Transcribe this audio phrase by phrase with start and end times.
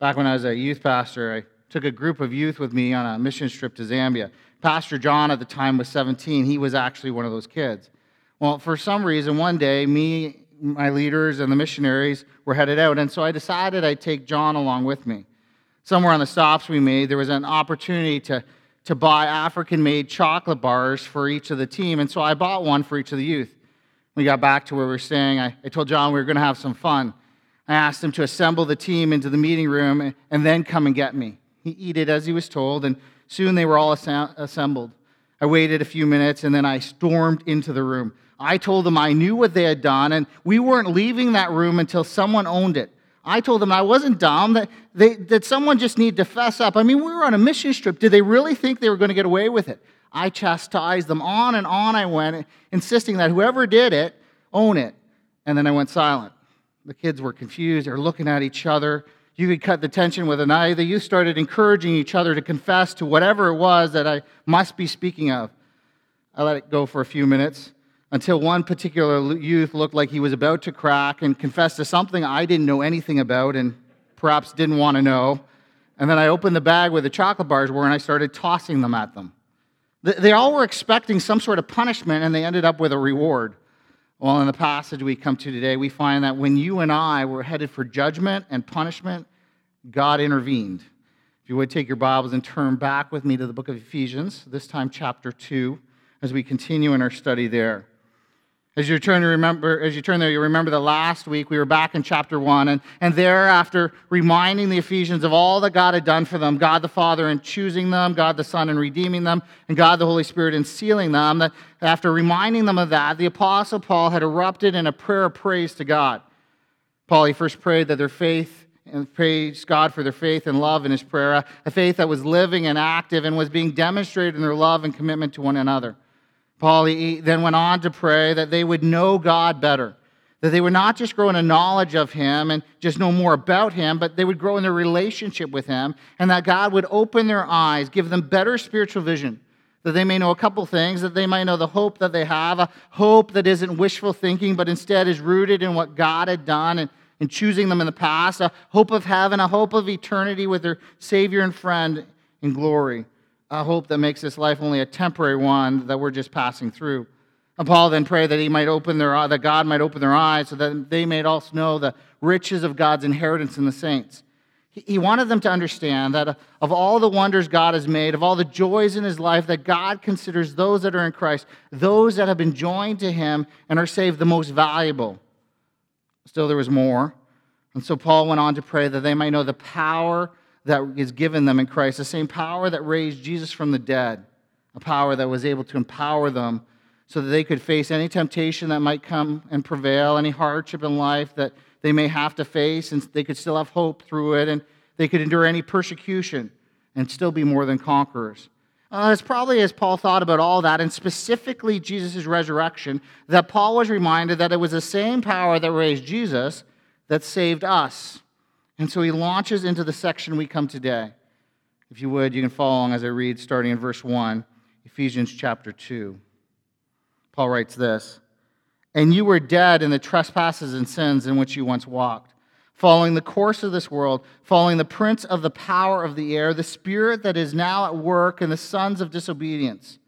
[0.00, 2.92] Back when I was a youth pastor, I took a group of youth with me
[2.92, 4.30] on a mission trip to Zambia.
[4.60, 6.44] Pastor John at the time was 17.
[6.44, 7.90] He was actually one of those kids.
[8.40, 12.98] Well, for some reason, one day, me, my leaders, and the missionaries were headed out,
[12.98, 15.26] and so I decided I'd take John along with me.
[15.84, 18.42] Somewhere on the stops we made, there was an opportunity to,
[18.86, 22.64] to buy African made chocolate bars for each of the team, and so I bought
[22.64, 23.54] one for each of the youth.
[24.14, 26.24] When we got back to where we were staying, I, I told John we were
[26.24, 27.14] going to have some fun.
[27.66, 30.94] I asked him to assemble the team into the meeting room and then come and
[30.94, 31.38] get me.
[31.62, 32.96] He did as he was told, and
[33.26, 34.90] soon they were all assembled.
[35.40, 38.12] I waited a few minutes and then I stormed into the room.
[38.38, 41.78] I told them I knew what they had done, and we weren't leaving that room
[41.78, 42.90] until someone owned it.
[43.24, 46.76] I told them I wasn't dumb, that, they, that someone just needed to fess up.
[46.76, 47.98] I mean, we were on a mission trip.
[47.98, 49.82] Did they really think they were going to get away with it?
[50.12, 51.22] I chastised them.
[51.22, 54.14] On and on I went, insisting that whoever did it,
[54.52, 54.94] own it.
[55.46, 56.32] And then I went silent.
[56.84, 57.86] The kids were confused.
[57.86, 59.06] They're looking at each other.
[59.36, 60.74] You could cut the tension with an eye.
[60.74, 64.76] The youth started encouraging each other to confess to whatever it was that I must
[64.76, 65.50] be speaking of.
[66.34, 67.72] I let it go for a few minutes
[68.12, 72.22] until one particular youth looked like he was about to crack and confessed to something
[72.22, 73.74] I didn't know anything about and
[74.16, 75.40] perhaps didn't want to know.
[75.98, 78.82] And then I opened the bag where the chocolate bars were and I started tossing
[78.82, 79.32] them at them.
[80.02, 83.54] They all were expecting some sort of punishment and they ended up with a reward.
[84.20, 87.24] Well, in the passage we come to today, we find that when you and I
[87.24, 89.26] were headed for judgment and punishment,
[89.90, 90.82] God intervened.
[91.42, 93.76] If you would take your Bibles and turn back with me to the book of
[93.76, 95.80] Ephesians, this time chapter 2,
[96.22, 97.86] as we continue in our study there.
[98.76, 101.58] As you turn to remember, as you turn there, you remember that last week we
[101.58, 105.70] were back in chapter one, and, and there, after reminding the Ephesians of all that
[105.70, 108.76] God had done for them, God the Father in choosing them, God the Son in
[108.76, 111.52] redeeming them, and God the Holy Spirit in sealing them, that
[111.82, 115.74] after reminding them of that, the Apostle Paul had erupted in a prayer of praise
[115.74, 116.20] to God.
[117.06, 120.84] Paul, he first prayed that their faith and praised God for their faith and love
[120.84, 124.42] in his prayer, a faith that was living and active and was being demonstrated in
[124.42, 125.94] their love and commitment to one another.
[126.58, 129.96] Paul then went on to pray that they would know God better,
[130.40, 133.32] that they would not just grow in a knowledge of Him and just know more
[133.32, 136.86] about Him, but they would grow in their relationship with Him, and that God would
[136.90, 139.40] open their eyes, give them better spiritual vision,
[139.82, 142.24] that they may know a couple things, that they might know the hope that they
[142.24, 146.44] have, a hope that isn't wishful thinking, but instead is rooted in what God had
[146.44, 146.90] done and
[147.20, 150.62] in choosing them in the past, a hope of heaven, a hope of eternity with
[150.62, 152.04] their Savior and friend
[152.42, 153.06] in glory
[153.60, 157.06] a hope that makes this life only a temporary one that we're just passing through.
[157.56, 160.48] And Paul then prayed that he might open their that God might open their eyes
[160.48, 164.22] so that they may also know the riches of God's inheritance in the saints.
[164.72, 168.34] He wanted them to understand that of all the wonders God has made, of all
[168.34, 172.26] the joys in his life, that God considers those that are in Christ, those that
[172.26, 175.20] have been joined to him and are saved, the most valuable.
[176.26, 177.14] Still, there was more.
[177.74, 180.32] And so Paul went on to pray that they might know the power
[180.64, 184.24] that is given them in Christ, the same power that raised Jesus from the dead,
[184.74, 186.62] a power that was able to empower them
[187.06, 190.96] so that they could face any temptation that might come and prevail, any hardship in
[190.96, 194.48] life that they may have to face, and they could still have hope through it,
[194.48, 194.64] and
[194.96, 196.50] they could endure any persecution
[196.94, 198.48] and still be more than conquerors.
[198.90, 203.76] Uh, it's probably as Paul thought about all that, and specifically Jesus' resurrection, that Paul
[203.76, 206.64] was reminded that it was the same power that raised Jesus
[207.08, 208.22] that saved us.
[208.78, 211.12] And so he launches into the section we come today.
[211.90, 214.44] If you would, you can follow along as I read, starting in verse 1,
[214.84, 216.18] Ephesians chapter 2.
[217.32, 218.20] Paul writes this
[218.94, 222.32] And you were dead in the trespasses and sins in which you once walked,
[222.72, 226.52] following the course of this world, following the prince of the power of the air,
[226.52, 230.00] the spirit that is now at work in the sons of disobedience,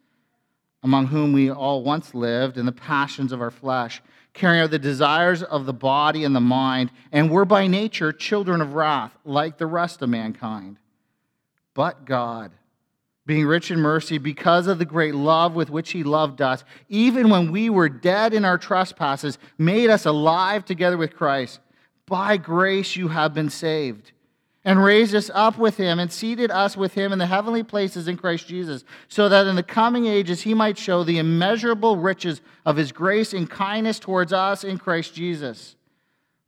[0.82, 4.02] among whom we all once lived in the passions of our flesh
[4.36, 8.60] carrying out the desires of the body and the mind, and were by nature children
[8.60, 10.78] of wrath, like the rest of mankind.
[11.74, 12.52] But God,
[13.24, 17.30] being rich in mercy, because of the great love with which He loved us, even
[17.30, 21.58] when we were dead in our trespasses, made us alive together with Christ.
[22.06, 24.12] By grace you have been saved
[24.66, 28.08] and raised us up with him and seated us with him in the heavenly places
[28.08, 32.40] in Christ Jesus, so that in the coming ages he might show the immeasurable riches
[32.66, 35.76] of his grace and kindness towards us in Christ Jesus.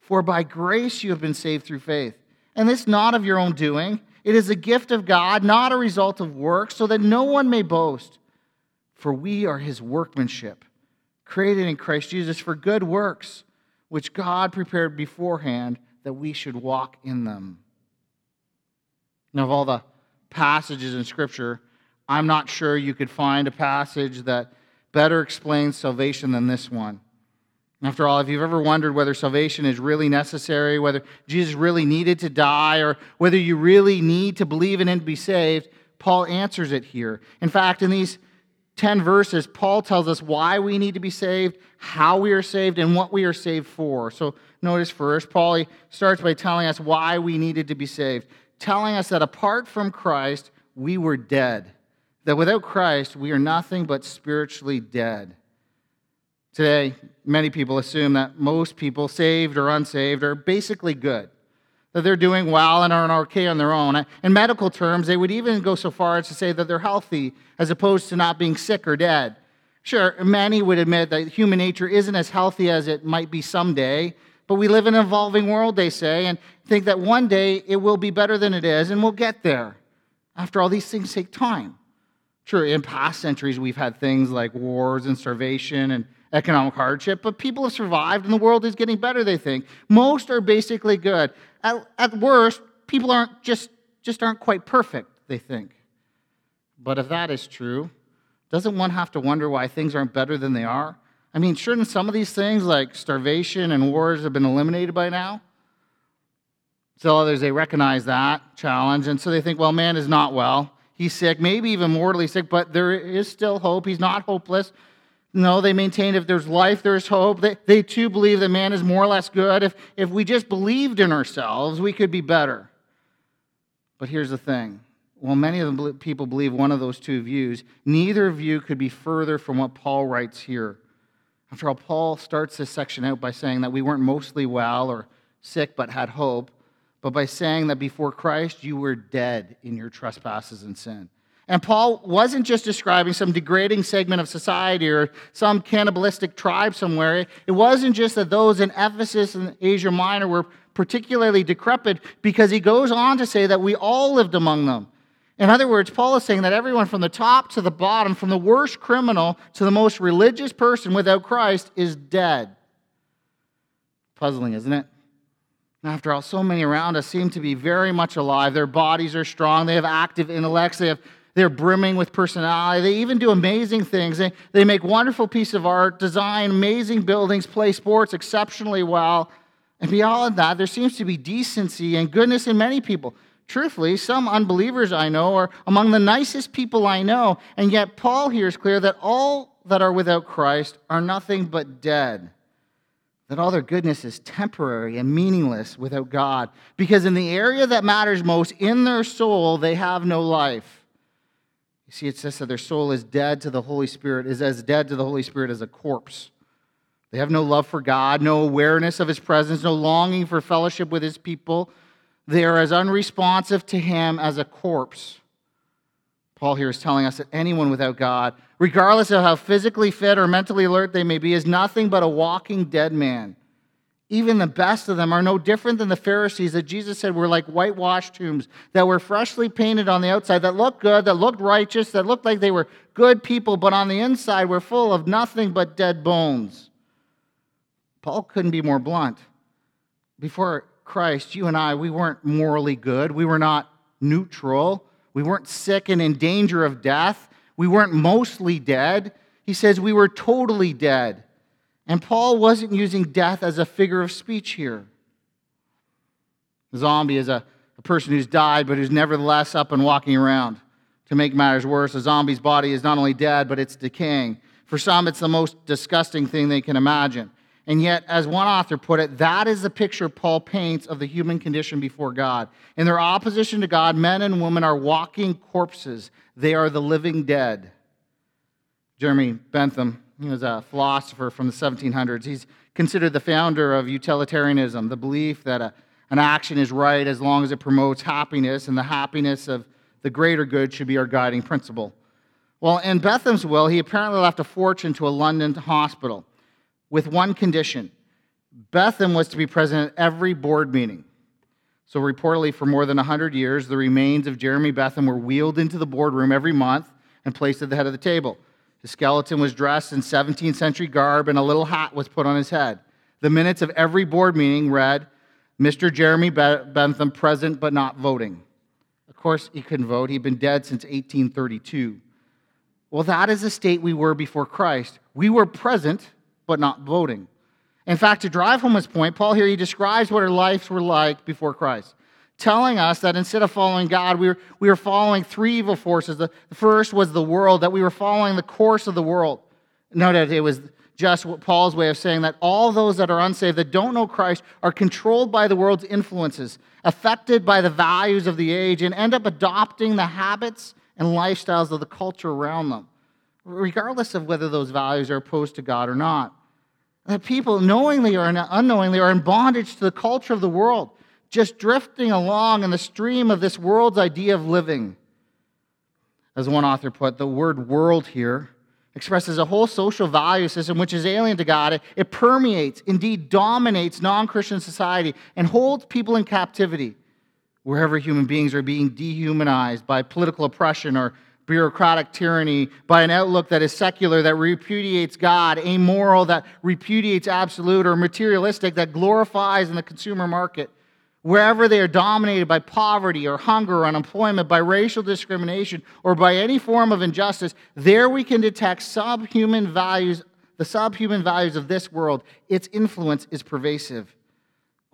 [0.00, 2.14] For by grace you have been saved through faith,
[2.56, 4.00] and this not of your own doing.
[4.24, 7.48] It is a gift of God, not a result of works, so that no one
[7.48, 8.18] may boast.
[8.94, 10.64] For we are his workmanship,
[11.24, 13.44] created in Christ Jesus for good works,
[13.88, 17.60] which God prepared beforehand that we should walk in them.
[19.32, 19.82] Now, of all the
[20.30, 21.60] passages in Scripture,
[22.08, 24.52] I'm not sure you could find a passage that
[24.92, 27.00] better explains salvation than this one.
[27.82, 32.18] After all, if you've ever wondered whether salvation is really necessary, whether Jesus really needed
[32.20, 36.26] to die, or whether you really need to believe in him to be saved, Paul
[36.26, 37.20] answers it here.
[37.40, 38.18] In fact, in these
[38.76, 42.78] 10 verses, Paul tells us why we need to be saved, how we are saved,
[42.78, 44.10] and what we are saved for.
[44.10, 48.26] So notice first, Paul starts by telling us why we needed to be saved,
[48.58, 51.72] telling us that apart from Christ, we were dead.
[52.24, 55.34] That without Christ, we are nothing but spiritually dead.
[56.52, 56.94] Today,
[57.24, 61.30] many people assume that most people, saved or unsaved, are basically good,
[61.92, 64.04] that they're doing well and are okay on their own.
[64.22, 67.32] In medical terms, they would even go so far as to say that they're healthy
[67.58, 69.36] as opposed to not being sick or dead.
[69.82, 74.14] Sure, many would admit that human nature isn't as healthy as it might be someday,
[74.48, 77.76] but we live in an evolving world, they say, and think that one day it
[77.76, 79.76] will be better than it is, and we'll get there.
[80.34, 81.78] After all, these things take time.
[82.44, 87.36] Sure, in past centuries, we've had things like wars and starvation and economic hardship, but
[87.36, 89.66] people have survived and the world is getting better, they think.
[89.88, 91.30] Most are basically good.
[91.62, 93.68] At, at worst, people aren't just,
[94.02, 95.72] just aren't quite perfect, they think.
[96.78, 97.90] But if that is true,
[98.50, 100.98] doesn't one have to wonder why things aren't better than they are?
[101.38, 105.08] I mean, shouldn't some of these things like starvation and wars have been eliminated by
[105.08, 105.40] now?
[106.96, 110.72] So others, they recognize that challenge, and so they think, well, man is not well.
[110.96, 113.86] He's sick, maybe even mortally sick, but there is still hope.
[113.86, 114.72] He's not hopeless.
[115.32, 117.40] No, they maintain if there's life, there's hope.
[117.40, 119.62] They, they too believe that man is more or less good.
[119.62, 122.68] If, if we just believed in ourselves, we could be better.
[123.98, 124.80] But here's the thing.
[125.20, 127.62] Well, many of the people believe one of those two views.
[127.84, 130.78] Neither view could be further from what Paul writes here.
[131.50, 135.06] After all, Paul starts this section out by saying that we weren't mostly well or
[135.40, 136.50] sick but had hope,
[137.00, 141.08] but by saying that before Christ you were dead in your trespasses and sin.
[141.50, 147.26] And Paul wasn't just describing some degrading segment of society or some cannibalistic tribe somewhere.
[147.46, 152.60] It wasn't just that those in Ephesus and Asia Minor were particularly decrepit, because he
[152.60, 154.86] goes on to say that we all lived among them.
[155.38, 158.28] In other words, Paul is saying that everyone from the top to the bottom, from
[158.28, 162.56] the worst criminal to the most religious person without Christ, is dead.
[164.16, 164.86] Puzzling, isn't it?
[165.84, 168.52] After all, so many around us seem to be very much alive.
[168.52, 169.66] Their bodies are strong.
[169.66, 170.78] They have active intellects.
[170.78, 170.98] They have
[171.34, 172.82] they're brimming with personality.
[172.82, 174.18] They even do amazing things.
[174.18, 179.30] They, they make wonderful pieces of art, design amazing buildings, play sports exceptionally well.
[179.78, 183.14] And beyond that, there seems to be decency and goodness in many people.
[183.48, 187.38] Truthfully, some unbelievers I know are among the nicest people I know.
[187.56, 191.80] And yet, Paul here is clear that all that are without Christ are nothing but
[191.80, 192.30] dead.
[193.28, 196.50] That all their goodness is temporary and meaningless without God.
[196.76, 200.84] Because in the area that matters most, in their soul, they have no life.
[201.86, 204.62] You see, it says that their soul is dead to the Holy Spirit, is as
[204.62, 206.30] dead to the Holy Spirit as a corpse.
[207.10, 210.90] They have no love for God, no awareness of His presence, no longing for fellowship
[210.90, 211.70] with His people.
[212.28, 215.18] They are as unresponsive to Him as a corpse.
[216.36, 220.28] Paul here is telling us that anyone without God, regardless of how physically fit or
[220.28, 223.34] mentally alert they may be, is nothing but a walking dead man
[224.10, 227.28] even the best of them are no different than the Pharisees that Jesus said were
[227.28, 231.40] like whitewashed tombs that were freshly painted on the outside, that looked good, that looked
[231.40, 235.06] righteous, that looked like they were good people, but on the inside were full of
[235.06, 236.70] nothing but dead bones.
[238.00, 239.18] Paul couldn't be more blunt.
[240.18, 243.12] Before Christ, you and I, we weren't morally good.
[243.12, 243.70] We were not
[244.00, 244.84] neutral.
[245.12, 247.28] We weren't sick and in danger of death.
[247.56, 249.12] We weren't mostly dead.
[249.44, 251.24] He says we were totally dead.
[251.86, 254.86] And Paul wasn't using death as a figure of speech here.
[256.72, 257.44] A zombie is a,
[257.76, 260.58] a person who's died but who's nevertheless up and walking around.
[261.10, 264.38] To make matters worse, a zombie's body is not only dead, but it's decaying.
[264.66, 267.30] For some, it's the most disgusting thing they can imagine.
[267.68, 271.06] And yet, as one author put it, that is the picture Paul paints of the
[271.06, 272.48] human condition before God.
[272.76, 277.24] In their opposition to God, men and women are walking corpses, they are the living
[277.24, 277.70] dead.
[278.98, 282.24] Jeremy Bentham he was a philosopher from the 1700s.
[282.24, 285.72] He's considered the founder of utilitarianism, the belief that a,
[286.10, 289.64] an action is right as long as it promotes happiness, and the happiness of
[290.02, 291.92] the greater good should be our guiding principle.
[292.60, 296.24] Well, in Bentham's will, he apparently left a fortune to a London hospital
[296.90, 297.90] with one condition
[298.70, 301.04] Bentham was to be present at every board meeting.
[301.86, 305.78] So, reportedly, for more than 100 years, the remains of Jeremy Bentham were wheeled into
[305.78, 306.90] the boardroom every month
[307.24, 308.36] and placed at the head of the table.
[308.82, 312.36] His skeleton was dressed in 17th century garb, and a little hat was put on
[312.36, 312.80] his head.
[313.20, 315.06] The minutes of every board meeting read,
[315.60, 315.92] Mr.
[315.92, 318.42] Jeremy Bentham present but not voting.
[319.08, 320.10] Of course, he couldn't vote.
[320.10, 322.00] He'd been dead since 1832.
[322.90, 324.98] Well, that is the state we were before Christ.
[325.14, 326.10] We were present
[326.48, 327.28] but not voting.
[327.86, 330.82] In fact, to drive home his point, Paul here he describes what our lives were
[330.82, 331.94] like before Christ,
[332.38, 336.16] telling us that instead of following God, we were, we were following three evil forces.
[336.16, 339.40] The first was the world, that we were following the course of the world.
[339.94, 340.60] No, that it was
[340.96, 344.42] just Paul's way of saying that all those that are unsaved, that don't know Christ,
[344.62, 349.14] are controlled by the world's influences, affected by the values of the age, and end
[349.14, 352.88] up adopting the habits and lifestyles of the culture around them,
[353.44, 356.34] regardless of whether those values are opposed to God or not.
[357.08, 360.90] That people, knowingly or unknowingly, are in bondage to the culture of the world,
[361.30, 364.94] just drifting along in the stream of this world's idea of living.
[366.36, 368.50] As one author put, the word world here
[368.94, 371.72] expresses a whole social value system which is alien to God.
[371.72, 376.94] It, it permeates, indeed dominates non Christian society, and holds people in captivity
[377.62, 381.14] wherever human beings are being dehumanized by political oppression or
[381.48, 387.86] bureaucratic tyranny, by an outlook that is secular, that repudiates God, amoral, that repudiates absolute,
[387.86, 390.70] or materialistic, that glorifies in the consumer market.
[391.22, 396.36] Wherever they are dominated by poverty or hunger or unemployment, by racial discrimination, or by
[396.36, 400.22] any form of injustice, there we can detect subhuman values,
[400.58, 402.22] the subhuman values of this world.
[402.48, 404.14] Its influence is pervasive.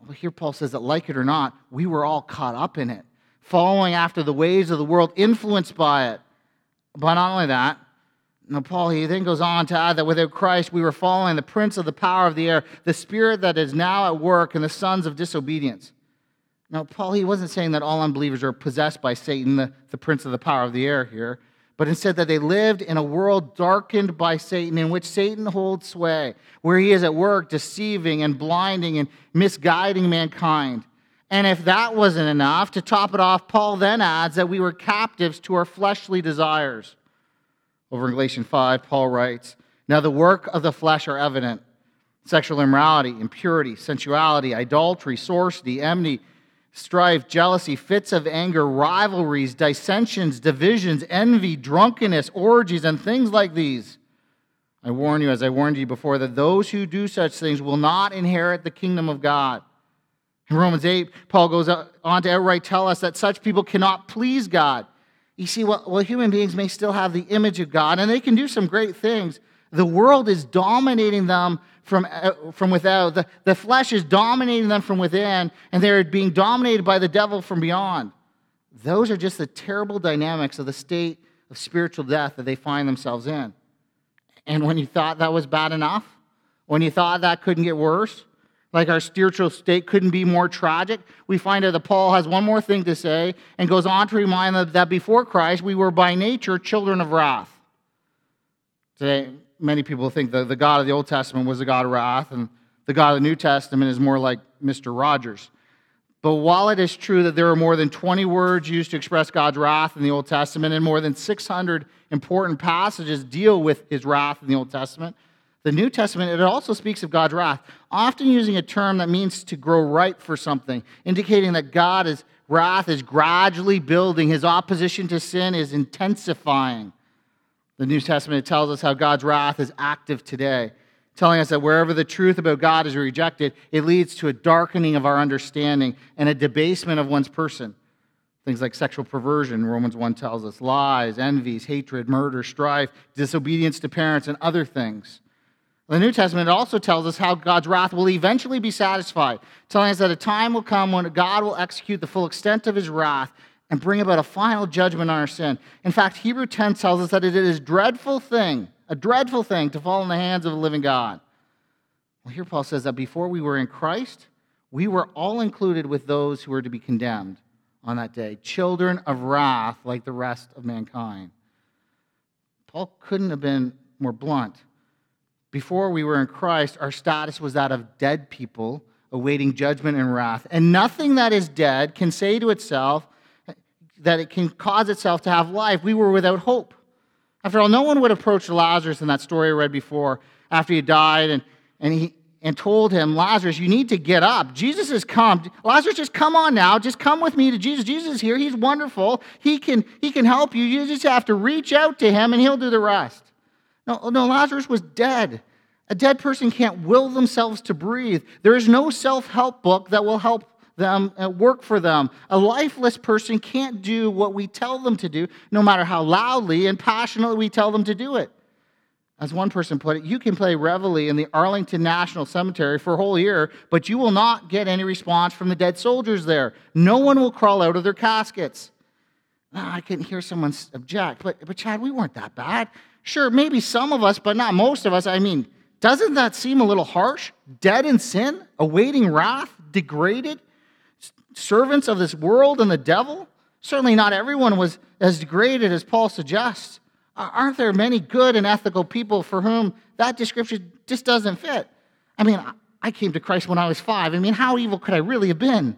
[0.02, 2.90] Well, here Paul says that, like it or not, we were all caught up in
[2.90, 3.04] it,
[3.40, 6.20] following after the ways of the world, influenced by it.
[6.97, 7.79] But not only that,
[8.47, 11.43] now, Paul, he then goes on to add that without Christ, we were following the
[11.43, 14.61] prince of the power of the air, the spirit that is now at work in
[14.61, 15.93] the sons of disobedience.
[16.71, 20.27] Now, Paul, he wasn't saying that all unbelievers are possessed by Satan, the, the prince
[20.27, 21.39] of the power of the air here,
[21.79, 25.89] but instead that they lived in a world darkened by Satan, in which Satan holds
[25.89, 30.85] sway, where he is at work deceiving and blinding and misguiding mankind.
[31.35, 34.73] And if that wasn't enough, to top it off, Paul then adds that we were
[34.73, 36.95] captives to our fleshly desires.
[37.91, 39.57] Over in Galatians 5, Paul writes,
[39.88, 41.61] Now the work of the flesh are evident
[42.25, 46.21] sexual immorality, impurity, sensuality, idolatry, sorcery, enmity,
[46.71, 53.99] strife, jealousy, fits of anger, rivalries, dissensions, divisions, envy, drunkenness, orgies, and things like these.
[54.85, 57.76] I warn you, as I warned you before, that those who do such things will
[57.76, 59.64] not inherit the kingdom of God.
[60.51, 64.47] In Romans 8, Paul goes on to outright tell us that such people cannot please
[64.47, 64.87] God.
[65.37, 68.21] You see, well, well, human beings may still have the image of God and they
[68.21, 69.41] can do some great things.
[69.73, 74.83] The world is dominating them from, uh, from without, the, the flesh is dominating them
[74.83, 78.13] from within, and they're being dominated by the devil from beyond.
[78.85, 81.19] Those are just the terrible dynamics of the state
[81.51, 83.53] of spiritual death that they find themselves in.
[84.47, 86.05] And when you thought that was bad enough,
[86.67, 88.25] when you thought that couldn't get worse,
[88.75, 92.43] like our spiritual state couldn't be more tragic, we find out that Paul has one
[92.43, 95.93] more thing to say and goes on to remind them that before Christ, we were
[95.93, 97.49] by nature children of wrath.
[98.99, 101.93] Today, many people think that the God of the Old Testament was the God of
[101.93, 102.49] wrath, and
[102.87, 104.97] the God of the New Testament is more like Mr.
[104.97, 105.50] Rogers.
[106.21, 109.31] But while it is true that there are more than 20 words used to express
[109.31, 114.04] God's wrath in the Old Testament, and more than 600 important passages deal with his
[114.04, 115.14] wrath in the Old Testament,
[115.64, 119.42] the New Testament, it also speaks of God's wrath, often using a term that means
[119.44, 125.18] to grow ripe for something, indicating that God's wrath is gradually building, his opposition to
[125.18, 126.92] sin is intensifying.
[127.78, 130.73] The New Testament tells us how God's wrath is active today,
[131.16, 134.97] telling us that wherever the truth about God is rejected, it leads to a darkening
[134.97, 137.75] of our understanding and a debasement of one's person.
[138.44, 143.88] Things like sexual perversion, Romans 1 tells us, lies, envies, hatred, murder, strife, disobedience to
[143.88, 145.23] parents, and other things.
[145.88, 149.99] The New Testament also tells us how God's wrath will eventually be satisfied, telling us
[149.99, 153.33] that a time will come when God will execute the full extent of his wrath
[153.69, 155.59] and bring about a final judgment on our sin.
[155.85, 159.69] In fact, Hebrew 10 tells us that it is a dreadful thing, a dreadful thing
[159.71, 161.21] to fall in the hands of a living God.
[162.25, 164.29] Well, here Paul says that before we were in Christ,
[164.71, 167.37] we were all included with those who were to be condemned
[167.83, 171.31] on that day, children of wrath like the rest of mankind.
[172.67, 174.57] Paul couldn't have been more blunt
[175.54, 178.82] before we were in Christ, our status was that of dead people
[179.12, 180.49] awaiting judgment and wrath.
[180.50, 183.06] And nothing that is dead can say to itself
[184.00, 185.84] that it can cause itself to have life.
[185.84, 186.75] We were without hope.
[187.44, 190.18] After all, no one would approach Lazarus in that story I read before
[190.50, 191.44] after he died and,
[191.78, 194.54] and, he, and told him, Lazarus, you need to get up.
[194.54, 195.49] Jesus has come.
[195.62, 196.80] Lazarus, just come on now.
[196.80, 197.84] Just come with me to Jesus.
[197.84, 198.37] Jesus is here.
[198.37, 199.23] He's wonderful.
[199.38, 200.64] He can, he can help you.
[200.64, 203.24] You just have to reach out to him and he'll do the rest.
[203.87, 205.43] No, no, Lazarus was dead.
[205.88, 208.25] A dead person can't will themselves to breathe.
[208.43, 210.45] There is no self help book that will help
[210.76, 212.11] them uh, work for them.
[212.31, 216.67] A lifeless person can't do what we tell them to do, no matter how loudly
[216.67, 218.31] and passionately we tell them to do it.
[219.21, 222.95] As one person put it, you can play Reveille in the Arlington National Cemetery for
[222.95, 226.55] a whole year, but you will not get any response from the dead soldiers there.
[226.75, 228.73] No one will crawl out of their caskets.
[229.53, 232.69] I couldn't hear someone object, but, but Chad, we weren't that bad.
[233.04, 235.06] Sure, maybe some of us, but not most of us.
[235.06, 235.46] I mean,
[235.80, 237.32] doesn't that seem a little harsh?
[237.61, 240.40] Dead in sin, awaiting wrath, degraded,
[241.34, 243.28] servants of this world and the devil?
[243.61, 246.80] Certainly not everyone was as degraded as Paul suggests.
[247.14, 251.68] Aren't there many good and ethical people for whom that description just doesn't fit?
[252.18, 252.42] I mean,
[252.82, 254.14] I came to Christ when I was five.
[254.14, 255.76] I mean, how evil could I really have been?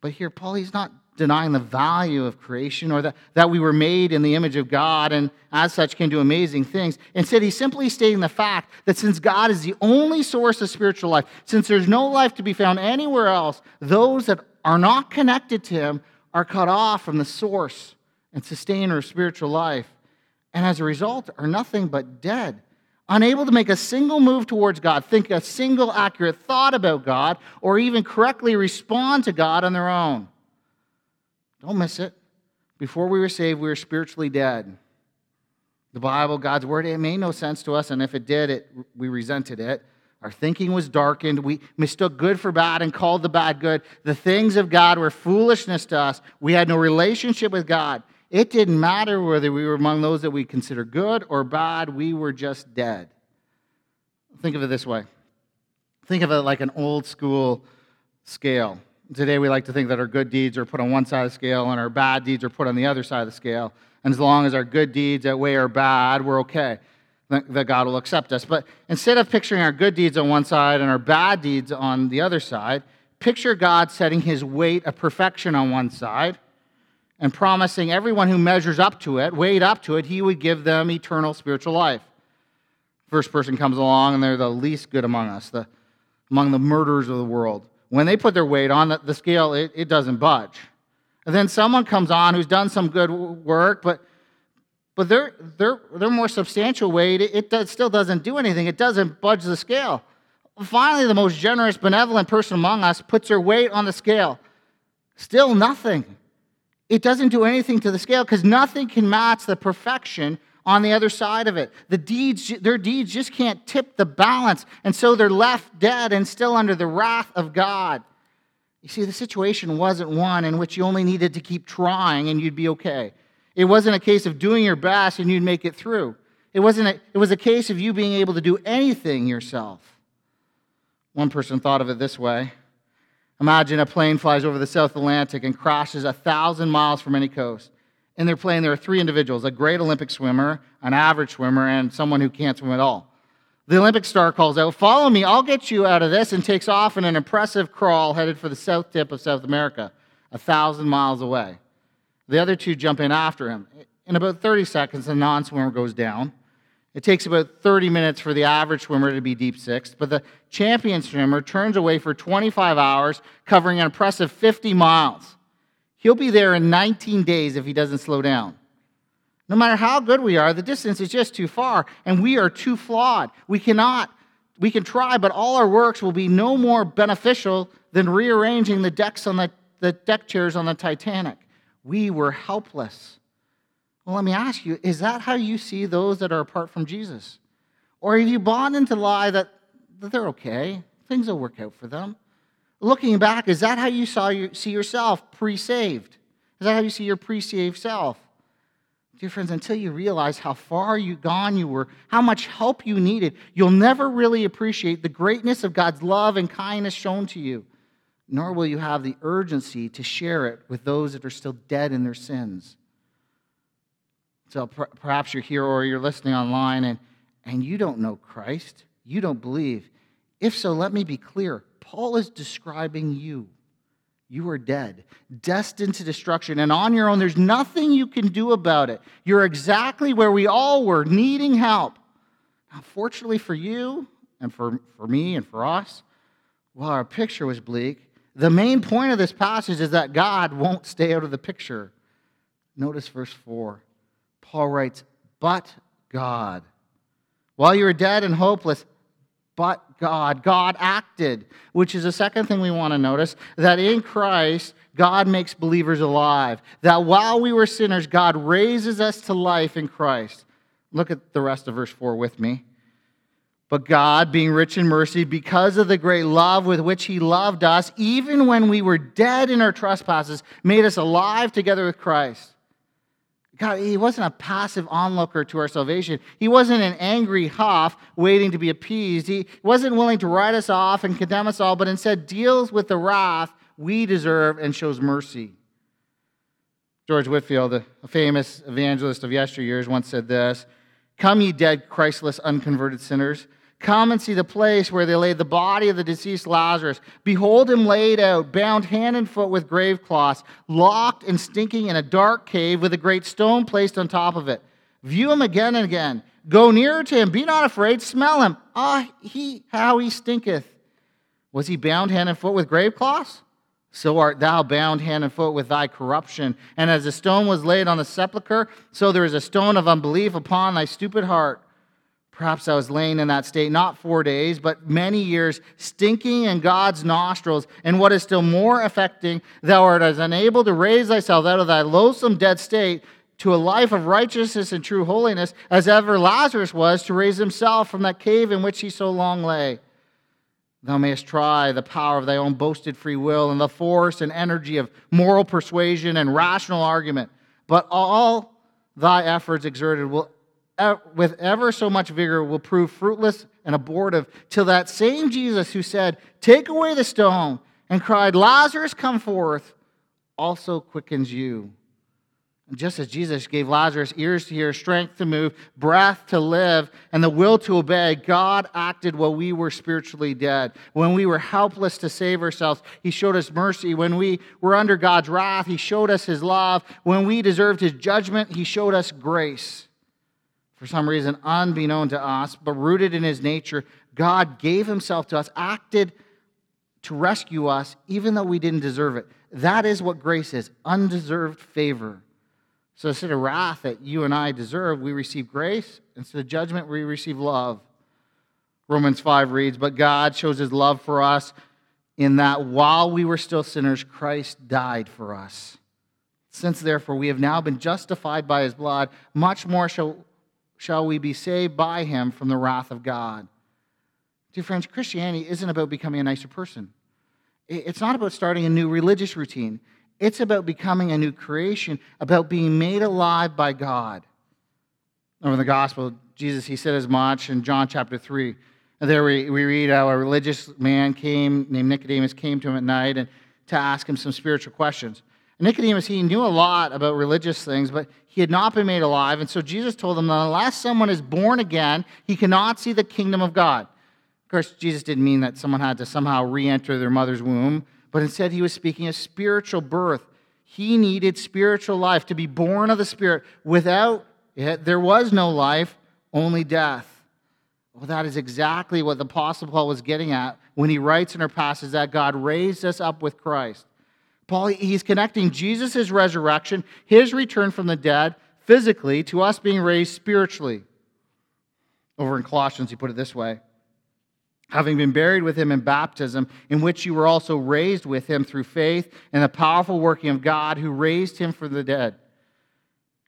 [0.00, 3.72] But here, Paul, he's not denying the value of creation or that, that we were
[3.72, 6.98] made in the image of God and as such can do amazing things.
[7.14, 11.10] Instead, he's simply stating the fact that since God is the only source of spiritual
[11.10, 15.62] life, since there's no life to be found anywhere else, those that are not connected
[15.64, 16.02] to him
[16.32, 17.94] are cut off from the source
[18.32, 19.86] and sustainer of spiritual life
[20.54, 22.60] and as a result are nothing but dead,
[23.08, 27.38] unable to make a single move towards God, think a single accurate thought about God,
[27.60, 30.28] or even correctly respond to God on their own.
[31.62, 32.12] Don't miss it.
[32.78, 34.76] Before we were saved, we were spiritually dead.
[35.92, 38.70] The Bible, God's word, it made no sense to us, and if it did, it,
[38.96, 39.82] we resented it.
[40.22, 41.40] Our thinking was darkened.
[41.40, 43.82] We mistook good for bad and called the bad good.
[44.04, 46.20] The things of God were foolishness to us.
[46.40, 48.02] We had no relationship with God.
[48.30, 52.14] It didn't matter whether we were among those that we consider good or bad, we
[52.14, 53.08] were just dead.
[54.40, 55.04] Think of it this way
[56.12, 57.64] think of it like an old school
[58.24, 58.78] scale.
[59.14, 61.30] Today, we like to think that our good deeds are put on one side of
[61.30, 63.72] the scale and our bad deeds are put on the other side of the scale.
[64.04, 66.78] And as long as our good deeds outweigh our bad, we're okay.
[67.28, 68.44] That God will accept us.
[68.44, 72.08] But instead of picturing our good deeds on one side and our bad deeds on
[72.08, 72.82] the other side,
[73.20, 76.38] picture God setting his weight of perfection on one side
[77.18, 80.64] and promising everyone who measures up to it, weighed up to it, he would give
[80.64, 82.02] them eternal spiritual life.
[83.08, 85.66] First person comes along and they're the least good among us, the,
[86.30, 87.66] among the murderers of the world.
[87.92, 90.58] When they put their weight on the, the scale, it, it doesn't budge.
[91.26, 94.00] And then someone comes on who's done some good work, but
[94.94, 98.66] but their, their, their more substantial weight, it, it does, still doesn't do anything.
[98.66, 100.02] It doesn't budge the scale.
[100.62, 104.38] Finally, the most generous, benevolent person among us puts her weight on the scale.
[105.16, 106.04] Still nothing
[106.92, 110.92] it doesn't do anything to the scale because nothing can match the perfection on the
[110.92, 111.72] other side of it.
[111.88, 116.26] The deeds, their deeds just can't tip the balance, and so they're left dead and
[116.26, 118.02] still under the wrath of God.
[118.82, 122.40] You see, the situation wasn't one in which you only needed to keep trying and
[122.40, 123.12] you'd be okay.
[123.54, 126.16] It wasn't a case of doing your best and you'd make it through.
[126.52, 129.80] It, wasn't a, it was a case of you being able to do anything yourself.
[131.12, 132.52] One person thought of it this way
[133.40, 137.28] Imagine a plane flies over the South Atlantic and crashes a thousand miles from any
[137.28, 137.71] coast.
[138.16, 141.92] In their plane, there are three individuals a great Olympic swimmer, an average swimmer, and
[141.92, 143.08] someone who can't swim at all.
[143.68, 146.68] The Olympic star calls out, Follow me, I'll get you out of this, and takes
[146.68, 149.92] off in an impressive crawl headed for the south tip of South America,
[150.30, 151.58] a thousand miles away.
[152.28, 153.68] The other two jump in after him.
[154.06, 156.32] In about 30 seconds, the non swimmer goes down.
[156.94, 160.22] It takes about 30 minutes for the average swimmer to be deep sixth, but the
[160.50, 165.36] champion swimmer turns away for 25 hours, covering an impressive 50 miles.
[166.02, 168.58] He'll be there in 19 days if he doesn't slow down.
[169.48, 172.50] No matter how good we are, the distance is just too far, and we are
[172.50, 173.30] too flawed.
[173.46, 174.10] We cannot,
[174.58, 178.90] we can try, but all our works will be no more beneficial than rearranging the
[178.90, 181.38] decks on the, the deck chairs on the Titanic.
[181.84, 183.20] We were helpless.
[184.04, 186.84] Well, let me ask you is that how you see those that are apart from
[186.84, 187.38] Jesus?
[188.00, 189.50] Or have you bought into the lie that,
[190.00, 192.16] that they're okay, things will work out for them?
[192.82, 196.16] Looking back, is that how you saw your, see yourself pre saved?
[196.60, 198.18] Is that how you see your pre saved self?
[199.20, 202.98] Dear friends, until you realize how far you gone you were, how much help you
[202.98, 207.64] needed, you'll never really appreciate the greatness of God's love and kindness shown to you,
[208.28, 211.92] nor will you have the urgency to share it with those that are still dead
[211.92, 212.76] in their sins.
[214.48, 216.98] So perhaps you're here or you're listening online and,
[217.44, 218.82] and you don't know Christ.
[219.04, 219.88] You don't believe.
[220.40, 221.62] If so, let me be clear.
[221.92, 223.50] Paul is describing you.
[224.30, 225.04] You are dead,
[225.42, 229.02] destined to destruction, and on your own, there's nothing you can do about it.
[229.24, 231.98] You're exactly where we all were, needing help.
[232.72, 234.08] Now, fortunately for you,
[234.40, 236.02] and for, for me, and for us,
[236.72, 237.98] while our picture was bleak,
[238.34, 241.92] the main point of this passage is that God won't stay out of the picture.
[242.74, 243.82] Notice verse 4.
[244.40, 245.04] Paul writes,
[245.40, 245.74] but
[246.08, 246.62] God.
[247.56, 248.86] While you were dead and hopeless,
[249.56, 250.42] but God.
[250.42, 255.28] God acted, which is the second thing we want to notice that in Christ, God
[255.28, 256.60] makes believers alive.
[256.80, 260.44] That while we were sinners, God raises us to life in Christ.
[260.90, 262.64] Look at the rest of verse 4 with me.
[263.68, 267.62] But God, being rich in mercy, because of the great love with which He loved
[267.62, 272.51] us, even when we were dead in our trespasses, made us alive together with Christ.
[273.62, 276.18] God, He wasn't a passive onlooker to our salvation.
[276.40, 279.28] He wasn't an angry huff waiting to be appeased.
[279.28, 282.88] He wasn't willing to write us off and condemn us all, but instead deals with
[282.88, 285.52] the wrath we deserve and shows mercy.
[287.06, 290.66] George Whitefield, a famous evangelist of yesteryears, once said this
[291.16, 293.46] Come, ye dead, Christless, unconverted sinners.
[293.82, 297.00] Come and see the place where they laid the body of the deceased Lazarus.
[297.24, 301.96] Behold him laid out, bound hand and foot with grave cloths, locked and stinking in
[301.96, 304.62] a dark cave with a great stone placed on top of it.
[305.02, 306.22] View him again and again.
[306.48, 307.30] Go nearer to him.
[307.30, 308.00] Be not afraid.
[308.00, 308.56] Smell him.
[308.74, 310.66] Ah, he, how he stinketh.
[311.50, 313.42] Was he bound hand and foot with grave cloths?
[313.90, 316.56] So art thou bound hand and foot with thy corruption.
[316.76, 319.88] And as a stone was laid on the sepulchre, so there is a stone of
[319.88, 321.62] unbelief upon thy stupid heart.
[322.32, 326.60] Perhaps I was laying in that state not four days, but many years, stinking in
[326.60, 327.66] God's nostrils.
[327.84, 331.66] And what is still more affecting, thou art as unable to raise thyself out of
[331.66, 333.04] thy loathsome dead state
[333.38, 337.90] to a life of righteousness and true holiness, as ever Lazarus was to raise himself
[337.90, 339.78] from that cave in which he so long lay.
[340.82, 344.32] Thou mayest try the power of thy own boasted free will and the force and
[344.32, 347.30] energy of moral persuasion and rational argument,
[347.66, 348.54] but all
[348.96, 350.30] thy efforts exerted will
[351.14, 355.82] with ever so much vigor will prove fruitless and abortive till that same Jesus who
[355.82, 359.74] said, Take away the stone, and cried, Lazarus, come forth,
[360.36, 361.72] also quickens you.
[362.68, 366.90] And just as Jesus gave Lazarus ears to hear, strength to move, breath to live,
[367.12, 370.72] and the will to obey, God acted while we were spiritually dead.
[370.94, 373.94] When we were helpless to save ourselves, He showed us mercy.
[373.94, 376.82] When we were under God's wrath, He showed us His love.
[377.02, 379.88] When we deserved His judgment, He showed us grace
[380.82, 383.84] for some reason unbeknown to us, but rooted in his nature,
[384.16, 386.10] God gave himself to us, acted
[387.02, 389.28] to rescue us, even though we didn't deserve it.
[389.52, 392.24] That is what grace is undeserved favor.
[392.96, 396.00] So instead of wrath that you and I deserve, we receive grace.
[396.16, 397.78] Instead of judgment, we receive love.
[398.88, 401.52] Romans 5 reads, But God shows his love for us
[402.18, 405.78] in that while we were still sinners, Christ died for us.
[406.50, 410.24] Since therefore we have now been justified by his blood, much more shall
[410.82, 413.46] shall we be saved by him from the wrath of God.
[414.52, 416.92] Dear friends, Christianity isn't about becoming a nicer person.
[417.68, 419.78] It's not about starting a new religious routine.
[420.18, 424.24] It's about becoming a new creation, about being made alive by God.
[425.44, 428.56] Over the gospel, Jesus, he said as much in John chapter 3.
[429.00, 432.76] And there we, we read how a religious man came, named Nicodemus, came to him
[432.76, 433.28] at night and
[433.68, 435.22] to ask him some spiritual questions.
[435.60, 439.40] Nicodemus, he knew a lot about religious things, but he had not been made alive.
[439.40, 443.04] And so Jesus told him that unless someone is born again, he cannot see the
[443.04, 443.86] kingdom of God.
[444.44, 447.86] Of course, Jesus didn't mean that someone had to somehow re enter their mother's womb,
[448.10, 450.26] but instead he was speaking of spiritual birth.
[450.64, 453.44] He needed spiritual life to be born of the Spirit.
[453.64, 454.24] Without
[454.56, 455.96] it, there was no life,
[456.32, 457.06] only death.
[457.94, 461.42] Well, that is exactly what the Apostle Paul was getting at when he writes in
[461.42, 463.86] our passage that God raised us up with Christ.
[464.46, 468.34] Paul, he's connecting Jesus' resurrection, his return from the dead,
[468.66, 470.82] physically, to us being raised spiritually.
[472.18, 473.60] Over in Colossians, he put it this way
[474.68, 478.44] Having been buried with him in baptism, in which you were also raised with him
[478.44, 482.14] through faith and the powerful working of God who raised him from the dead.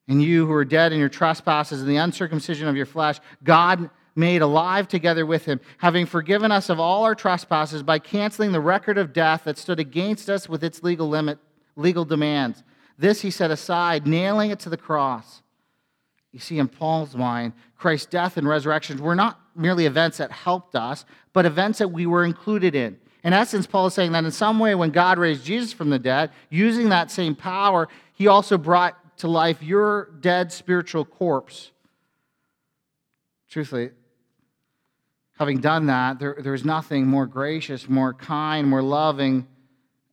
[0.08, 3.90] And you who are dead in your trespasses and the uncircumcision of your flesh, God
[4.16, 8.60] made alive together with him, having forgiven us of all our trespasses by canceling the
[8.60, 11.38] record of death that stood against us with its legal limit,
[11.76, 12.62] legal demands.
[12.98, 15.42] This he set aside, nailing it to the cross.
[16.32, 20.74] You see, in Paul's mind, Christ's death and resurrection were not merely events that helped
[20.74, 22.98] us, but events that we were included in.
[23.22, 25.98] In essence, Paul is saying that in some way, when God raised Jesus from the
[25.98, 31.70] dead, using that same power, he also brought to life your dead spiritual corpse.
[33.48, 33.90] Truthfully,
[35.38, 39.46] having done that, there, there's nothing more gracious, more kind, more loving,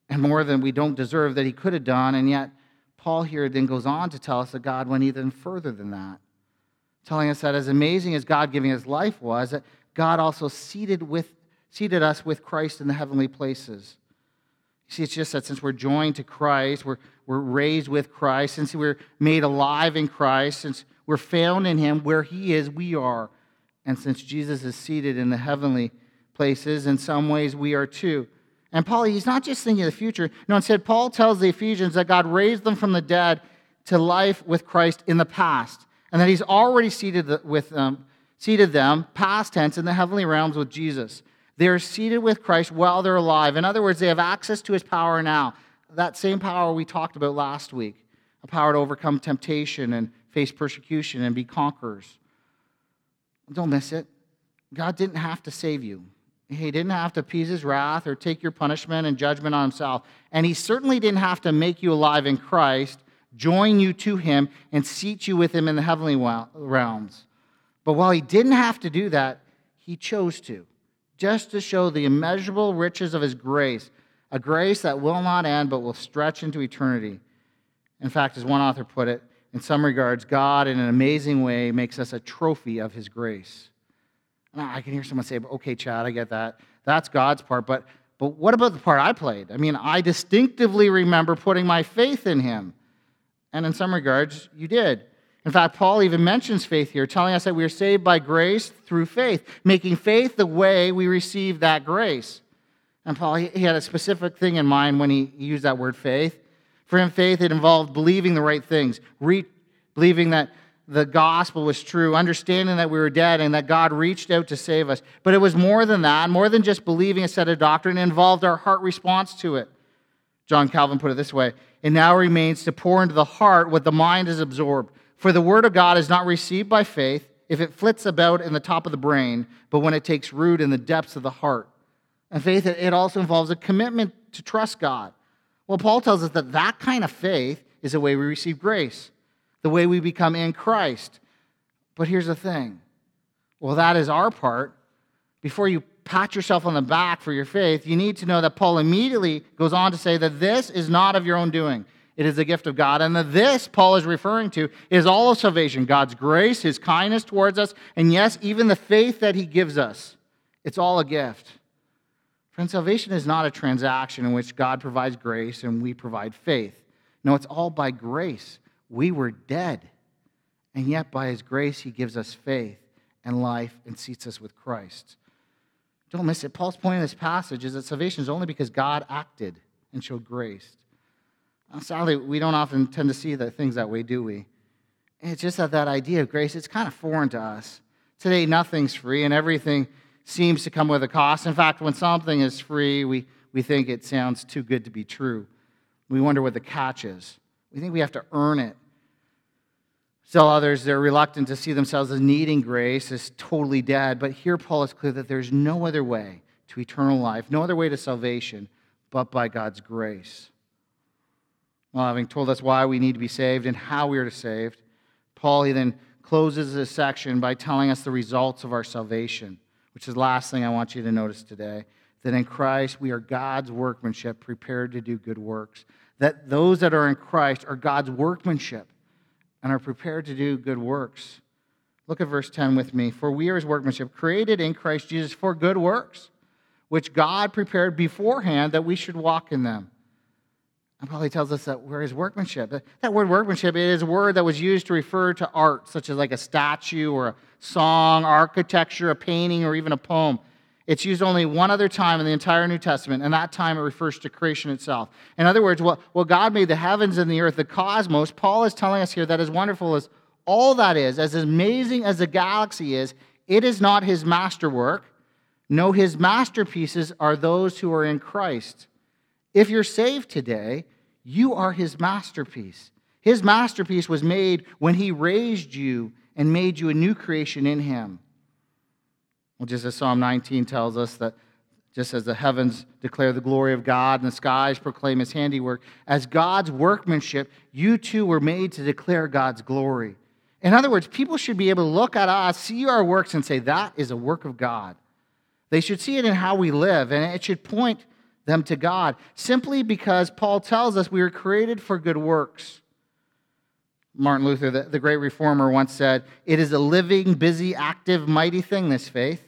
[0.09, 2.15] and more than we don't deserve that he could have done.
[2.15, 2.49] And yet,
[2.97, 6.19] Paul here then goes on to tell us that God went even further than that,
[7.05, 11.03] telling us that as amazing as God giving his life was, that God also seated,
[11.03, 11.33] with,
[11.69, 13.97] seated us with Christ in the heavenly places.
[14.87, 18.55] You see, it's just that since we're joined to Christ, we're, we're raised with Christ,
[18.55, 22.95] since we're made alive in Christ, since we're found in him where he is, we
[22.95, 23.29] are
[23.85, 25.91] and since Jesus is seated in the heavenly
[26.33, 28.27] places, in some ways we are too.
[28.71, 30.29] And Paul, he's not just thinking of the future.
[30.47, 33.41] No, instead, Paul tells the Ephesians that God raised them from the dead
[33.85, 35.85] to life with Christ in the past.
[36.11, 38.05] and that he's already seated with them,
[38.37, 41.23] seated them, past tense, in the heavenly realms with Jesus.
[41.55, 43.55] They are seated with Christ while they're alive.
[43.55, 45.53] In other words, they have access to his power now.
[45.93, 47.95] That same power we talked about last week
[48.43, 52.17] a power to overcome temptation and face persecution and be conquerors.
[53.51, 54.07] Don't miss it.
[54.73, 56.03] God didn't have to save you.
[56.47, 60.03] He didn't have to appease his wrath or take your punishment and judgment on himself.
[60.31, 62.99] And he certainly didn't have to make you alive in Christ,
[63.35, 66.15] join you to him, and seat you with him in the heavenly
[66.53, 67.25] realms.
[67.83, 69.41] But while he didn't have to do that,
[69.79, 70.65] he chose to,
[71.17, 73.89] just to show the immeasurable riches of his grace,
[74.29, 77.19] a grace that will not end but will stretch into eternity.
[78.01, 81.71] In fact, as one author put it, in some regards, God, in an amazing way,
[81.71, 83.69] makes us a trophy of his grace.
[84.55, 86.59] I can hear someone say, okay, Chad, I get that.
[86.83, 87.65] That's God's part.
[87.65, 87.85] But,
[88.17, 89.51] but what about the part I played?
[89.51, 92.73] I mean, I distinctively remember putting my faith in him.
[93.53, 95.05] And in some regards, you did.
[95.45, 98.69] In fact, Paul even mentions faith here, telling us that we are saved by grace
[98.69, 102.41] through faith, making faith the way we receive that grace.
[103.05, 106.37] And Paul, he had a specific thing in mind when he used that word faith.
[106.91, 109.45] For him, faith, it involved believing the right things, re-
[109.95, 110.49] believing that
[110.89, 114.57] the gospel was true, understanding that we were dead and that God reached out to
[114.57, 115.01] save us.
[115.23, 118.01] But it was more than that, more than just believing a set of doctrine, it
[118.01, 119.69] involved our heart response to it.
[120.47, 123.85] John Calvin put it this way It now remains to pour into the heart what
[123.85, 124.91] the mind has absorbed.
[125.15, 128.51] For the word of God is not received by faith if it flits about in
[128.51, 131.29] the top of the brain, but when it takes root in the depths of the
[131.29, 131.69] heart.
[132.29, 135.13] And faith, it also involves a commitment to trust God.
[135.71, 139.09] Well, Paul tells us that that kind of faith is the way we receive grace
[139.61, 141.21] the way we become in Christ.
[141.95, 142.81] But here's the thing
[143.61, 144.73] well, that is our part.
[145.41, 148.57] Before you pat yourself on the back for your faith, you need to know that
[148.57, 151.85] Paul immediately goes on to say that this is not of your own doing.
[152.17, 153.01] It is a gift of God.
[153.01, 157.23] And that this, Paul is referring to, is all of salvation God's grace, his kindness
[157.23, 160.17] towards us, and yes, even the faith that he gives us.
[160.65, 161.59] It's all a gift.
[162.51, 166.75] Friend, salvation is not a transaction in which God provides grace and we provide faith.
[167.23, 168.59] No, it's all by grace.
[168.89, 169.89] We were dead,
[170.75, 172.77] and yet by his grace, he gives us faith
[173.23, 175.15] and life and seats us with Christ.
[176.09, 176.51] Don't miss it.
[176.51, 179.61] Paul's point in this passage is that salvation is only because God acted
[179.93, 180.75] and showed grace.
[181.79, 184.45] Sadly, we don't often tend to see the things that way, do we?
[185.21, 187.79] It's just that that idea of grace, it's kind of foreign to us.
[188.19, 189.87] Today, nothing's free, and everything
[190.23, 191.45] seems to come with a cost.
[191.45, 195.03] In fact, when something is free, we, we think it sounds too good to be
[195.03, 195.47] true.
[196.09, 197.39] We wonder what the catch is.
[197.73, 198.75] We think we have to earn it.
[200.23, 204.19] Still others, they're reluctant to see themselves as needing grace, as totally dead.
[204.19, 207.75] But here, Paul is clear that there's no other way to eternal life, no other
[207.75, 208.69] way to salvation
[209.09, 210.49] but by God's grace.
[211.91, 214.31] Well, having told us why we need to be saved and how we are to
[214.31, 214.81] saved,
[215.35, 219.59] Paul he then closes this section by telling us the results of our salvation,
[219.93, 221.85] which is the last thing I want you to notice today.
[222.23, 225.85] That in Christ we are God's workmanship, prepared to do good works.
[226.19, 228.87] That those that are in Christ are God's workmanship
[229.63, 231.41] and are prepared to do good works.
[232.07, 233.09] Look at verse 10 with me.
[233.09, 236.29] For we are his workmanship, created in Christ Jesus for good works,
[236.89, 239.89] which God prepared beforehand that we should walk in them.
[240.99, 242.71] And Paul tells us that we're his workmanship.
[243.01, 246.17] That word workmanship is a word that was used to refer to art, such as
[246.17, 250.39] like a statue or a song, architecture, a painting, or even a poem.
[250.87, 253.81] It's used only one other time in the entire New Testament, and that time it
[253.81, 255.09] refers to creation itself.
[255.37, 258.65] In other words, what, what God made the heavens and the earth, the cosmos, Paul
[258.65, 260.09] is telling us here that as wonderful as
[260.45, 263.13] all that is, as amazing as the galaxy is,
[263.47, 265.05] it is not his masterwork.
[265.69, 268.87] No, his masterpieces are those who are in Christ.
[269.53, 270.85] If you're saved today,
[271.23, 272.89] you are his masterpiece.
[273.21, 277.79] His masterpiece was made when he raised you and made you a new creation in
[277.79, 278.19] him.
[279.59, 281.35] Well, just as Psalm 19 tells us that
[281.93, 285.81] just as the heavens declare the glory of God and the skies proclaim his handiwork,
[286.07, 290.15] as God's workmanship, you too were made to declare God's glory.
[290.61, 293.43] In other words, people should be able to look at us, see our works, and
[293.43, 294.95] say, that is a work of God.
[295.69, 298.05] They should see it in how we live, and it should point
[298.45, 302.80] them to God, simply because Paul tells us we were created for good works.
[304.15, 308.61] Martin Luther, the, the great reformer, once said, It is a living, busy, active, mighty
[308.61, 309.41] thing, this faith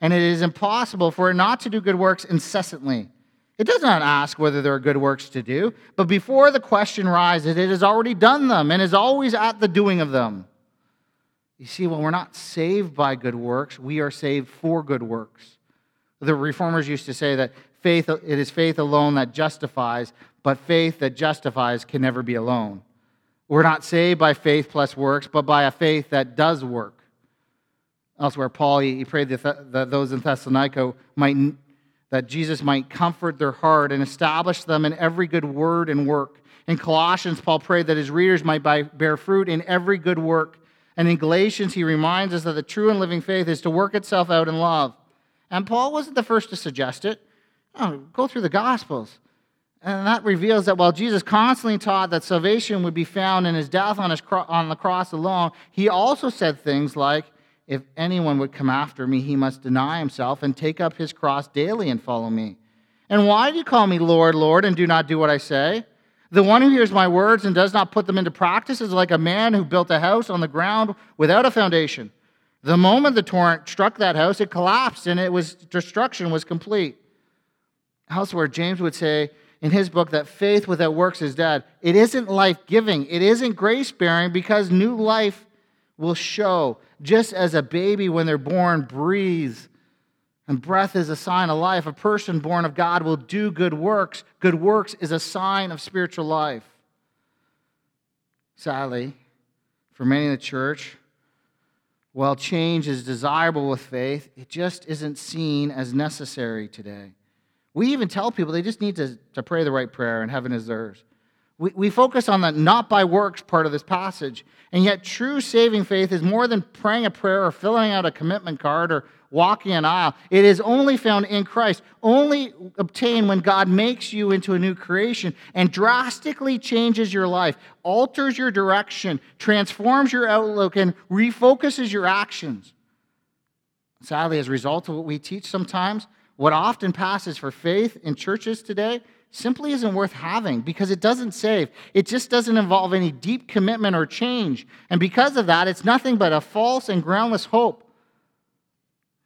[0.00, 3.08] and it is impossible for it not to do good works incessantly.
[3.56, 7.08] It does not ask whether there are good works to do, but before the question
[7.08, 10.46] rises, it has already done them and is always at the doing of them.
[11.58, 15.58] You see, when we're not saved by good works, we are saved for good works.
[16.20, 20.12] The reformers used to say that faith, it is faith alone that justifies,
[20.44, 22.82] but faith that justifies can never be alone.
[23.48, 27.02] We're not saved by faith plus works, but by a faith that does work.
[28.20, 31.36] Elsewhere, Paul, he, prayed that, that those in Thessalonica might,
[32.10, 36.42] that Jesus might comfort their heart and establish them in every good word and work.
[36.66, 40.58] In Colossians, Paul prayed that his readers might bear fruit in every good work.
[40.96, 43.94] And in Galatians, he reminds us that the true and living faith is to work
[43.94, 44.94] itself out in love.
[45.50, 47.22] And Paul wasn't the first to suggest it.
[47.74, 49.18] Oh, go through the Gospels.
[49.80, 53.68] And that reveals that while Jesus constantly taught that salvation would be found in his
[53.68, 57.24] death on, his cro- on the cross alone, he also said things like,
[57.66, 61.46] If anyone would come after me, he must deny himself and take up his cross
[61.46, 62.56] daily and follow me.
[63.08, 65.84] And why do you call me Lord, Lord, and do not do what I say?
[66.30, 69.10] The one who hears my words and does not put them into practice is like
[69.10, 72.10] a man who built a house on the ground without a foundation.
[72.62, 76.96] The moment the torrent struck that house, it collapsed and it was destruction was complete.
[78.10, 81.64] Elsewhere, James would say, in his book that faith without works is dead.
[81.80, 85.46] It isn't life giving, it isn't grace bearing because new life
[85.96, 86.78] will show.
[87.02, 89.68] Just as a baby, when they're born, breathes,
[90.46, 93.74] and breath is a sign of life, a person born of God will do good
[93.74, 94.24] works.
[94.40, 96.64] Good works is a sign of spiritual life.
[98.56, 99.14] Sadly,
[99.92, 100.96] for many in the church,
[102.12, 107.12] while change is desirable with faith, it just isn't seen as necessary today.
[107.74, 110.52] We even tell people they just need to, to pray the right prayer and heaven
[110.52, 111.04] is theirs.
[111.58, 114.44] We, we focus on the not by works part of this passage.
[114.72, 118.10] And yet, true saving faith is more than praying a prayer or filling out a
[118.10, 120.14] commitment card or walking an aisle.
[120.30, 124.74] It is only found in Christ, only obtained when God makes you into a new
[124.74, 132.06] creation and drastically changes your life, alters your direction, transforms your outlook, and refocuses your
[132.06, 132.72] actions.
[134.02, 136.06] Sadly, as a result of what we teach sometimes,
[136.38, 139.00] what often passes for faith in churches today
[139.32, 141.68] simply isn't worth having because it doesn't save.
[141.94, 144.64] It just doesn't involve any deep commitment or change.
[144.88, 147.82] And because of that, it's nothing but a false and groundless hope.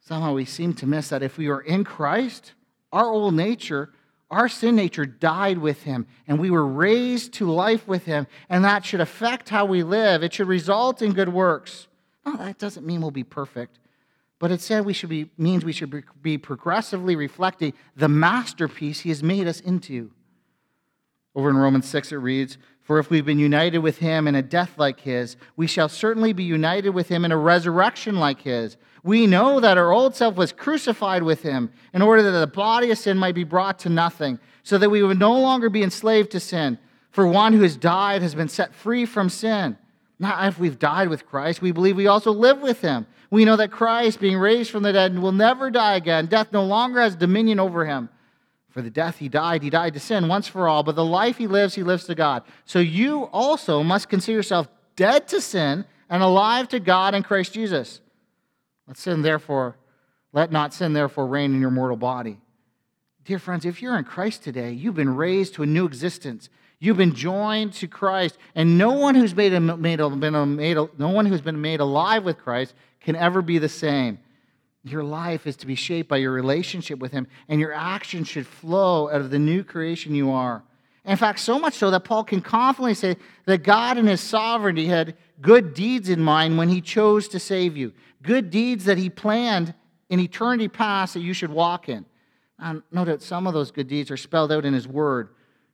[0.01, 2.53] Somehow we seem to miss that if we are in Christ,
[2.91, 3.93] our old nature,
[4.31, 8.65] our sin nature died with him, and we were raised to life with him, and
[8.65, 10.23] that should affect how we live.
[10.23, 11.87] It should result in good works.
[12.25, 13.77] That doesn't mean we'll be perfect.
[14.39, 19.09] But it said we should be, means we should be progressively reflecting the masterpiece he
[19.09, 20.11] has made us into.
[21.35, 24.41] Over in Romans 6, it reads, For if we've been united with him in a
[24.41, 28.77] death like his, we shall certainly be united with him in a resurrection like his.
[29.03, 32.91] We know that our old self was crucified with him in order that the body
[32.91, 36.31] of sin might be brought to nothing, so that we would no longer be enslaved
[36.31, 36.77] to sin.
[37.11, 39.77] For one who has died has been set free from sin.
[40.19, 43.07] Not if we've died with Christ, we believe we also live with him.
[43.33, 46.27] We know that Christ, being raised from the dead, will never die again.
[46.27, 48.09] Death no longer has dominion over him.
[48.69, 51.39] For the death he died, he died to sin once for all, but the life
[51.39, 52.43] he lives, he lives to God.
[52.65, 57.53] So you also must consider yourself dead to sin and alive to God in Christ
[57.53, 58.01] Jesus.
[58.87, 59.77] Let sin therefore,
[60.31, 62.39] let not sin therefore reign in your mortal body.
[63.25, 66.49] Dear friends, if you're in Christ today, you've been raised to a new existence.
[66.83, 71.25] You've been joined to Christ, and no one who's made, made, been made no one
[71.25, 74.19] who's been made alive with Christ can ever be the same.
[74.83, 78.45] Your life is to be shaped by your relationship with Him, and your actions should
[78.45, 80.61] flow out of the new creation you are.
[81.05, 83.15] In fact, so much so that Paul can confidently say
[83.45, 87.77] that God in His sovereignty had good deeds in mind when He chose to save
[87.77, 89.73] you, good deeds that He planned
[90.09, 92.03] in eternity past that you should walk in.
[92.59, 95.29] And no doubt some of those good deeds are spelled out in His Word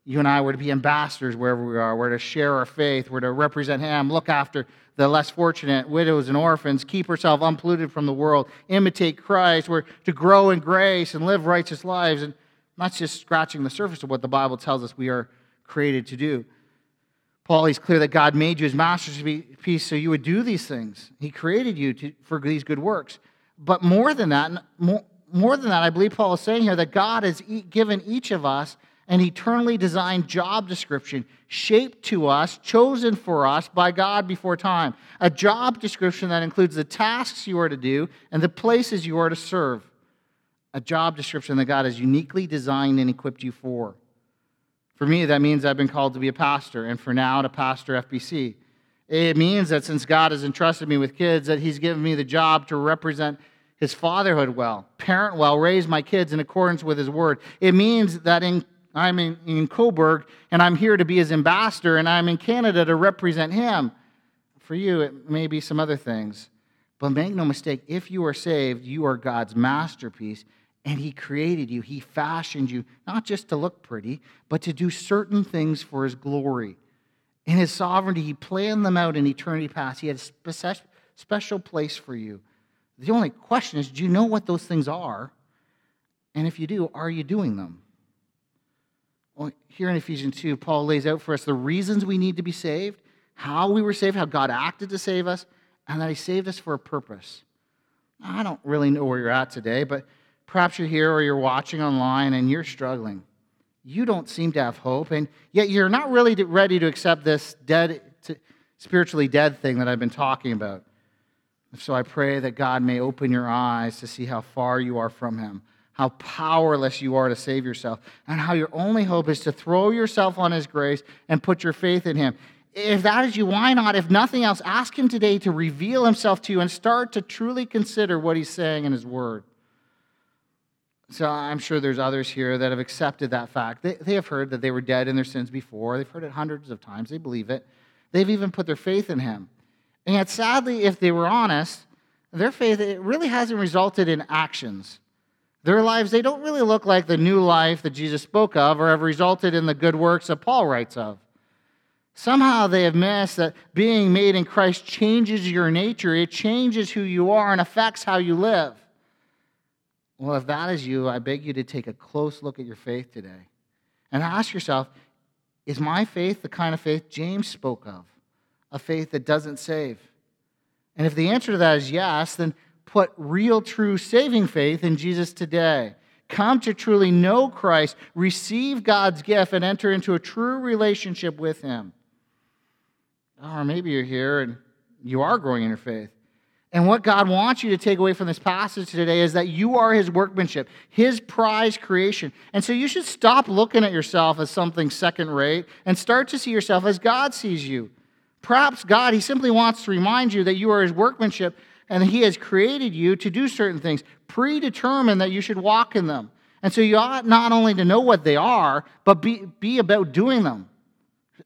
[0.09, 1.95] you and I were to be ambassadors wherever we are.
[1.95, 3.11] We're to share our faith.
[3.11, 7.91] We're to represent Him, look after the less fortunate, widows and orphans, keep ourselves unpolluted
[7.91, 9.69] from the world, imitate Christ.
[9.69, 12.23] We're to grow in grace and live righteous lives.
[12.23, 12.33] And
[12.75, 15.29] not just scratching the surface of what the Bible tells us we are
[15.63, 16.43] created to do.
[17.43, 21.11] Paul, he's clear that God made you his masterpiece so you would do these things.
[21.19, 23.19] He created you to, for these good works.
[23.59, 26.91] But more than that, more, more than that, I believe Paul is saying here that
[26.91, 28.75] God has given each of us
[29.09, 34.93] an eternally designed job description shaped to us, chosen for us by God before time.
[35.19, 39.17] A job description that includes the tasks you are to do and the places you
[39.17, 39.83] are to serve.
[40.75, 43.95] A job description that God has uniquely designed and equipped you for.
[44.93, 47.49] For me, that means I've been called to be a pastor, and for now, to
[47.49, 48.53] pastor FBC.
[49.07, 52.23] It means that since God has entrusted me with kids, that He's given me the
[52.23, 53.39] job to represent
[53.77, 57.39] His fatherhood well, parent well, raise my kids in accordance with His word.
[57.59, 61.97] It means that in I'm in, in Cobourg, and I'm here to be his ambassador,
[61.97, 63.91] and I'm in Canada to represent him.
[64.59, 66.49] For you, it may be some other things.
[66.99, 70.43] But make no mistake, if you are saved, you are God's masterpiece,
[70.83, 71.81] and he created you.
[71.81, 76.15] He fashioned you, not just to look pretty, but to do certain things for his
[76.15, 76.75] glory.
[77.45, 80.01] In his sovereignty, he planned them out in eternity past.
[80.01, 80.75] He had a
[81.15, 82.41] special place for you.
[82.97, 85.31] The only question is do you know what those things are?
[86.35, 87.81] And if you do, are you doing them?
[89.39, 92.43] Well, here in Ephesians 2, Paul lays out for us the reasons we need to
[92.43, 93.01] be saved,
[93.35, 95.45] how we were saved, how God acted to save us,
[95.87, 97.43] and that he saved us for a purpose.
[98.21, 100.05] I don't really know where you're at today, but
[100.45, 103.23] perhaps you're here or you're watching online and you're struggling.
[103.85, 107.55] You don't seem to have hope, and yet you're not really ready to accept this
[107.65, 108.01] dead,
[108.77, 110.83] spiritually dead thing that I've been talking about.
[111.77, 115.09] So I pray that God may open your eyes to see how far you are
[115.09, 115.61] from Him,
[115.99, 119.89] how powerless you are to save yourself, and how your only hope is to throw
[119.89, 122.37] yourself on His grace and put your faith in Him.
[122.73, 123.97] If that is you, why not?
[123.97, 127.65] If nothing else, ask Him today to reveal Himself to you and start to truly
[127.65, 129.43] consider what He's saying in His Word.
[131.09, 133.83] So I'm sure there's others here that have accepted that fact.
[133.83, 136.31] They, they have heard that they were dead in their sins before, they've heard it
[136.31, 137.67] hundreds of times, they believe it.
[138.13, 139.49] They've even put their faith in Him.
[140.05, 141.81] And yet, sadly, if they were honest,
[142.31, 144.99] their faith it really hasn't resulted in actions.
[145.63, 148.89] Their lives, they don't really look like the new life that Jesus spoke of or
[148.89, 151.19] have resulted in the good works that Paul writes of.
[152.13, 157.01] Somehow they have missed that being made in Christ changes your nature, it changes who
[157.01, 158.73] you are and affects how you live.
[160.17, 162.75] Well, if that is you, I beg you to take a close look at your
[162.75, 163.47] faith today
[164.11, 164.89] and ask yourself
[165.65, 168.03] is my faith the kind of faith James spoke of?
[168.71, 169.99] A faith that doesn't save?
[170.95, 172.55] And if the answer to that is yes, then
[172.89, 175.93] put real, true saving faith in Jesus today.
[176.27, 181.61] Come to truly know Christ, receive God's gift, and enter into a true relationship with
[181.61, 181.93] Him.
[183.41, 184.57] Oh, or maybe you're here and
[185.03, 186.09] you are growing in your faith.
[186.71, 189.77] And what God wants you to take away from this passage today is that you
[189.77, 192.31] are His workmanship, His prize creation.
[192.53, 196.37] And so you should stop looking at yourself as something second rate and start to
[196.37, 197.89] see yourself as God sees you.
[198.43, 201.57] Perhaps God, He simply wants to remind you that you are His workmanship
[201.89, 206.07] and He has created you to do certain things, predetermined that you should walk in
[206.07, 206.31] them.
[206.61, 210.11] And so you ought not only to know what they are, but be, be about
[210.11, 210.69] doing them.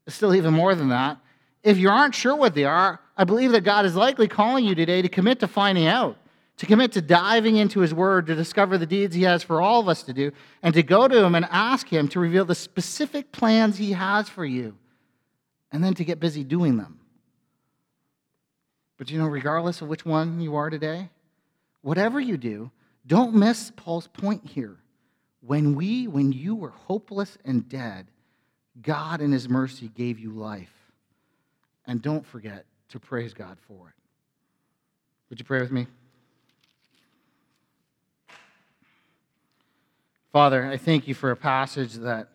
[0.07, 1.17] Still, even more than that,
[1.63, 4.75] if you aren't sure what they are, I believe that God is likely calling you
[4.75, 6.17] today to commit to finding out,
[6.57, 9.79] to commit to diving into His Word, to discover the deeds He has for all
[9.79, 10.31] of us to do,
[10.61, 14.27] and to go to Him and ask Him to reveal the specific plans He has
[14.27, 14.75] for you
[15.73, 16.99] and then to get busy doing them.
[19.03, 21.09] But you know, regardless of which one you are today,
[21.81, 22.71] whatever you do,
[23.05, 24.77] don't miss Paul's point here.
[25.41, 28.07] When we, when you were hopeless and dead,
[28.81, 30.71] God in his mercy gave you life.
[31.85, 33.95] And don't forget to praise God for it.
[35.29, 35.87] Would you pray with me?
[40.31, 42.29] Father, I thank you for a passage that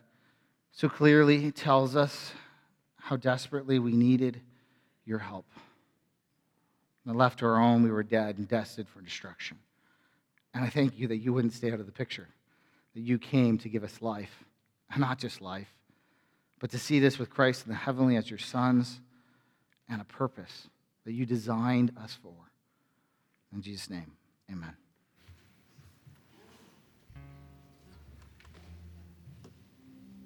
[0.72, 2.34] so clearly tells us
[2.96, 4.42] how desperately we needed
[5.06, 5.46] your help.
[7.08, 9.56] And left to our own, we were dead and destined for destruction.
[10.52, 12.28] And I thank you that you wouldn't stay out of the picture,
[12.94, 14.44] that you came to give us life,
[14.90, 15.72] and not just life,
[16.58, 19.00] but to see this with Christ in the heavenly as your sons
[19.88, 20.68] and a purpose
[21.06, 22.34] that you designed us for.
[23.54, 24.12] In Jesus' name,
[24.52, 24.76] amen.